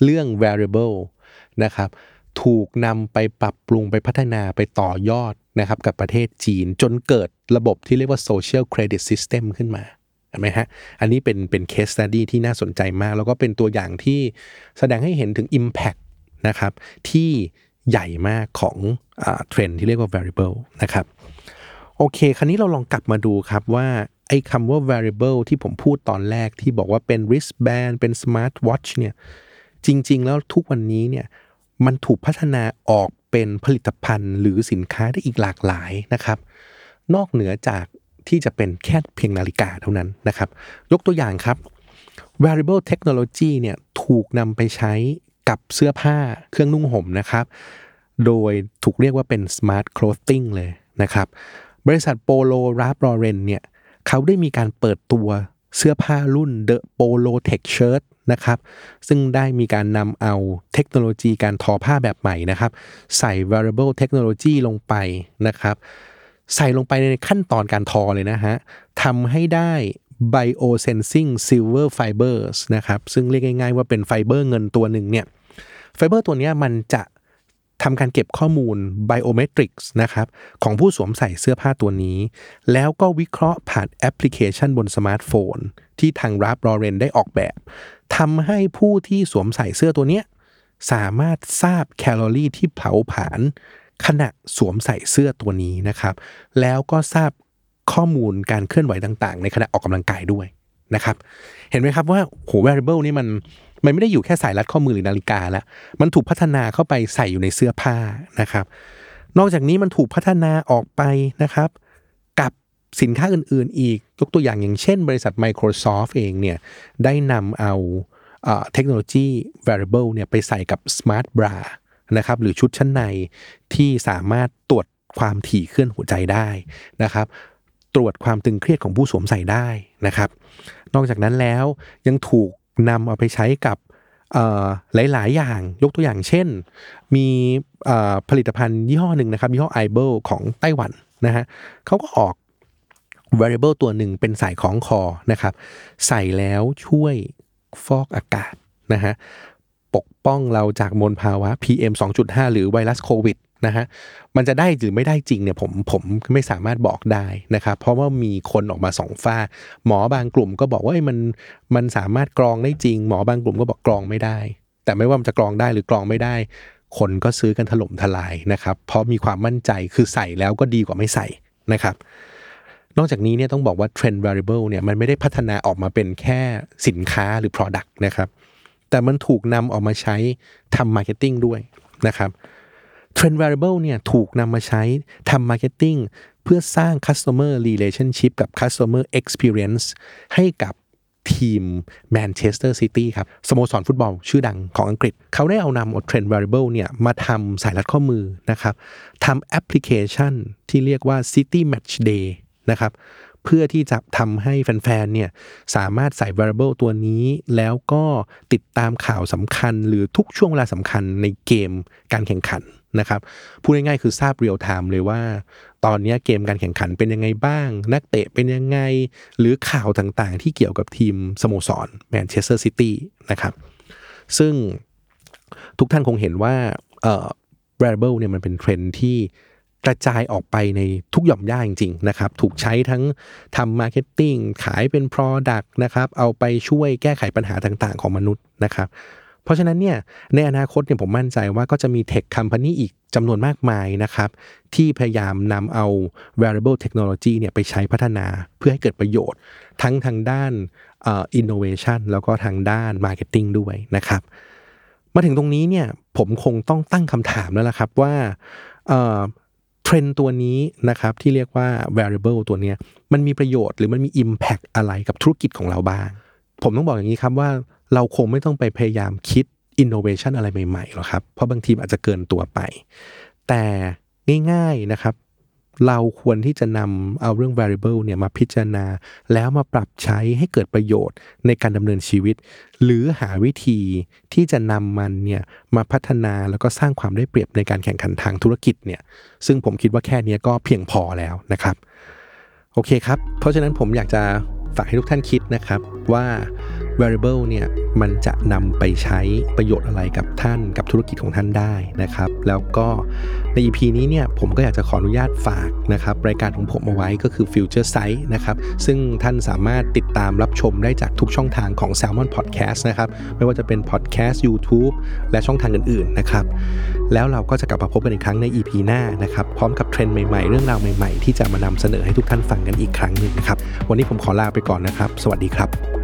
[0.05, 0.97] เรื่อง variable
[1.65, 1.89] นะครับ
[2.43, 9.85] ถูกนำไปปรับปรุงไปพัฒนาไปต่อยอดนะครับกับประเทศจีนจนเกิดระบบที่เรียกว่า social credit system ขึ้นมา
[10.35, 10.67] ห็นไหมฮะ
[11.01, 14.21] อันนี้เป็นเป็น case study ที่น่าสนใจมาก แล้วก็เป็นตัวอย่างที่
[14.79, 16.01] แสดงให้เห็นถึง impact
[16.49, 16.73] นะครับ
[17.11, 17.31] ที่
[17.91, 18.77] ใหญ่มากของ
[19.49, 21.05] เทรนที่เรียกว่า variable นะครับ
[21.97, 23.87] โอเค คราวนี้เราลองกลับมาดูครับว่า
[24.29, 29.15] ไอ้คำว่า variable ที่ผมพูดตอนแรกที่บอกว่าเป็น wristband เป็น smart watch เนี่ย
[29.87, 31.27] จริง ๆ แล้วทุกวันนี้เนี่ย
[31.85, 36.39] มันถูกพัฒนาออกเป็นผลิตภัณฑ์หรือสินค้าได้อีกหลากหลายนะครับ
[37.15, 37.85] นอกเหนือจาก
[38.29, 40.49] ที่จะเป็นแค่เพียงนาฬิกาเท่านั้นนะครับ
[40.93, 41.57] ยกตัวอย่างครับ
[42.43, 44.93] wearable technology เนี่ยถูกนำไปใช้
[45.49, 46.17] กับเสื้อผ้า
[46.51, 47.45] เครื่องนุ่งห่มนะครับ
[48.27, 48.53] โดย
[48.85, 50.71] ถูกเรียกว่าเป็น smart clothing เลย
[51.03, 51.27] นะครับ
[51.87, 53.63] บริษัทโปโลราฟลอเรนเนี่ย
[54.09, 55.29] เขาได้มีการเปิดตัว
[55.77, 58.59] เสื้อผ้ารุ่น The Polo Tech Shirt นะครับ
[59.09, 60.35] ซึ่งได้มีการนำเอา
[60.75, 62.71] เทคโนโลยีการทอผ้าแบบใหม่นะครับ
[63.19, 64.95] ใส่ wearable technology ลงไป
[65.47, 65.77] นะครับ
[66.55, 68.57] ใส่ลงไปในขั้นตอนการทอเลยนะฮะ
[69.03, 69.73] ทำให้ได้
[70.35, 75.27] biosensing silver fibers นะครับ ซึ่งเรียกง่ายๆว่าเป็นไฟเบอร์เงินตัวหนึ่งเนี่ย
[75.97, 77.03] ไฟเบอร์ตัวนี้มันจะ
[77.83, 78.77] ทำการเก็บข้อมูล
[79.11, 80.27] biometrics นะครับ
[80.63, 82.19] ของผู้สวมใส่เสื้อผ้าตัวนี้
[82.73, 85.57] แล้วก็วิเคราะห์ผ่านแอปพลิเคชันบนสมาร์ทโฟน
[85.99, 87.59] ที่ทาง Ralph Lauren ได้ออกแบบ
[88.17, 90.23] ทำให้ผู้ที่สวมใส่เสื้อตัวนี้
[90.93, 93.41] สามารถทราบแคลอรี่ที่เผาผลาญ
[94.07, 96.15] ขณะสวมใส่เสื้อตัวนี้นะครับ
[96.61, 97.31] แล้วก็ทราบ
[97.93, 100.47] ข้อมูลการเคลื่อนไหวต่างๆ ในขณะออกกำลังกายด้วย
[100.95, 101.17] นะครับ
[101.71, 103.27] เห็นไหมครับว่าโห wearable นี่มัน
[103.85, 105.65] มันไม่ได้อยู่แค่สายรัดข้อมือหรือนาฬิกาแล้ว
[106.01, 107.97] มันถูกพัฒนาเข้าไปใส่อยู่ในเสื้อผ้า
[108.41, 108.65] นะครับ
[109.39, 111.03] นอกจากนี้มันถูกพัฒนาออกไป
[111.43, 111.71] นะครับ
[112.41, 112.53] กับ
[113.03, 116.59] สินค้าอื่นๆ อีกยกตัวอย่างอย่างเช่น บริษัท Microsoft เองเนี่ย
[117.05, 117.75] ได้นำเอา
[118.73, 119.27] เทคโนโลยี
[119.67, 121.55] wearable เนี่ยไปใส่กับ smart bra
[122.17, 123.03] นะครับหรือชุดชั้นใน
[123.75, 124.87] ที่สามารถตรวจ
[125.19, 126.49] ความถี่เคลื่อนหัวใจได้
[127.03, 127.27] นะครับ
[127.95, 129.67] ตรวจความตึงเครียดของผู้สวมใส่ได้
[130.07, 130.29] นะครับ
[130.95, 131.65] นอกจากนั้นแล้ว
[132.07, 132.51] ยังถูก
[132.89, 133.77] นำเอาไปใช้กับ
[135.13, 136.47] หลาย ๆ อย่างยกตัวอย่างเช่น
[137.15, 137.27] มี
[138.29, 140.91] ผลิตภัณฑ์ยี่ห้อหนึ่งนะครับยี่ห้อ i b e l ของไต้หวัน
[141.27, 141.45] นะฮะ
[141.87, 142.35] เขาก็ออก
[143.41, 145.01] variable ตัวหนึ่งเป็นสายของคอ
[145.33, 145.53] นะครับ
[146.07, 147.15] ใส่แล้วช่วย
[147.85, 148.55] ฟอกอากาศ
[148.93, 149.15] นะฮะ
[149.97, 153.85] ปกป้องเราจากมลภาวะ PM 2.5 หรือไวรัสโควิดนะฮะ
[154.37, 156.03] มันจะได้หรือไม่ได้จริงเนี่ยผมผม
[156.33, 159.37] ไม่สามารถบอกได้นะครับเพราะว่ามีคนออกมาสองฝ้า
[159.87, 161.19] หมอบางกลุ่มก็บอกว่ามัน
[161.75, 164.39] มันสามารถกรองได้จริง หมอบางกลุ่มก็บอกกรองไม่ได้
[164.85, 166.35] แต่ไม่ว่ามันจะกรองได้หรือกรองไม่ได้
[166.99, 171.27] คนก็ซื้อกันถล่มทลายนะครับเพราะมีความมั่นใจคือใส่แล้วก็ดีกว่าไม่ใส่
[171.73, 171.95] นะครับ
[172.99, 176.41] นอกจากนี้เนี่ยต้องบอกว่า trend variable เนี่ยมันไม่ได้พัฒนาออกมาเป็นแค่
[176.87, 178.29] สินค้าหรือ product นะครับ
[178.95, 180.17] แต่มันถูกนำออกมาใช้
[180.77, 181.61] ทำ marketing ด้วย
[182.07, 182.31] นะครับ
[183.17, 184.83] Trend Variable เนี่ยถูกนำมาใช้
[185.31, 185.99] ทำ Marketing
[186.45, 189.85] เพื่อสร้าง Customer Relationship กับ Customer Experience
[190.35, 190.75] ให้กับ
[191.35, 191.63] ทีม
[192.13, 198.75] แมนเชสเตอร์ซิตี้ครับสโมสรฟุตบอลชื่อดังของอังกฤษ เขาได้เอานำเอา trend wearable เนี่ยมาทำสายรัดข้อมือนะครับ
[199.25, 200.33] ทำแอปพลิเคชัน
[200.69, 202.27] ที่เรียกว่า City Match Day
[202.71, 202.93] นะครับ
[203.45, 205.31] เพื่อที่จะทำให้แฟนๆเนี่ย
[205.77, 207.25] สามารถใส่ wearable ตัวนี้
[207.57, 208.05] แล้วก็
[208.53, 211.71] ติดตามข่าวสำคัญหรือทุกช่วงเวลาสำคัญในเกม
[212.13, 212.63] การแข่งขัน
[213.01, 213.21] นะครับ
[213.63, 215.21] พูดง่ายๆคือทราบ real time เลยว่า
[215.85, 218.79] ตอนนี้เกมการแข่งขันเป็นยังไงบ้าง นักเตะเป็นยังไง
[219.39, 222.95] หรือข่าวต่างๆ ที่เกี่ยวกับทีมสโมสรแมนเชสเตอร์ซิตี้
[223.31, 223.53] นะครับ
[224.39, 224.55] ซึ่ง
[225.79, 226.55] ทุกท่านคงเห็นว่า
[227.83, 229.17] wearable เนี่ยมันเป็นเทรนด์ที่
[229.87, 230.81] กระจายออกไปใน
[231.15, 233.03] ทุกหย่อมหญ้าจริงๆนะครับ ถูกใช้ทั้ง
[233.57, 238.89] ทำ marketing ขายเป็น product นะครับ เอาไปช่วยแก้ไขปัญหาต่างๆ ของมนุษย์นะครับ
[239.45, 239.97] เพราะฉะนั้นเนี่ย
[240.35, 244.31] ในอนาคตเนี่ยผมมั่นใจว่าก็จะมี tech company อีกจำนวนมากมายนะครับ
[244.75, 245.87] ที่พยายามนำเอา
[246.41, 248.27] wearable technology เนี่ยไปใช้พัฒนา
[248.59, 249.39] เพื่อให้เกิดประโยชน์
[249.83, 250.53] ทั้งทางด้าน
[251.07, 254.23] อ่อ innovation แล้วก็ทางด้าน marketing ด้วยนะครับ
[255.15, 255.87] มาถึงตรงนี้เนี่ย
[256.19, 258.15] ผมคงต้องตั้งคำถามแล้วล่ะครับว่า
[259.85, 261.69] เทรนตัวนี้นะครับที่เรียกว่า
[261.99, 262.73] variable ตัวนี้
[263.13, 266.09] มันมีประโยชน์หรือมันมี impact อะไรกับธุรกิจของเราบ้าง
[266.63, 267.51] ผมต้องบอกอย่างนี้ครับว่า
[267.95, 269.45] เราคงไม่ต้องไปพยายามคิด
[269.83, 272.61] innovation อะไรใหม่ๆหรอกครับ เพราะบางทีอาจจะเกินตัวไป
[273.49, 273.63] แต่
[274.53, 275.15] ง่ายๆนะครับ
[275.87, 278.87] เราควรที่จะนำเอาเรื่อง variable เนี่ยมาพิจารณา
[279.33, 282.37] แล้วมาปรับใช้ให้เกิดประโยชน์ในการดำเนินชีวิต
[282.83, 283.81] หรือหาวิธี
[284.35, 285.43] ที่จะนำมันเนี่ย
[285.77, 289.01] มาพัฒนาแล้วก็สร้างความได้เปรียบในการแข่งขันทางธุรกิจเนี่ย
[289.47, 291.77] ซึ่งผมคิดว่าแค่นี้ก็เพียงพอแล้วนะครับ
[292.75, 294.23] โอเคครับ เพราะฉะนั้นผมอยากจะ
[294.77, 295.81] ฝากให้ทุกท่านคิดนะครับ
[296.13, 296.25] ว่า
[297.01, 297.67] variable เนี่ย
[298.01, 299.21] มันจะนำไปใช้
[299.57, 302.89] ประโยชน์อะไรกับท่านกับธุรกิจของท่านได้นะครับ แล้วก็
[303.53, 314.95] ใน EP นี้เนี่ยผมก็อยากจะขออนุญาตฝากนะครับรายการของผมเอาไว้ก็คือ Future Sight นะครับซึ่งท่านสามารถติดตามรับชมได้จากทุกช่องทางของ Salmon Podcast นะครับไม่ว่าจะเป็น Podcast YouTube
[315.33, 316.45] และช่องทางอื่นๆนะครับ
[317.13, 326.04] แล้วเราก็จะกลับมาพบกันอีกครั้งใน EP หน้านะครับพร้อมกับเทรนด์ใหม่ๆ เรื่องราวใหม่ๆ ที่จะมานำเสนอให้ทุกท่านฟังกันอีกครั้งหนึ่งนะครับวันนี้ผมขอลาไปก่อนนะครับ สวัสดีครับ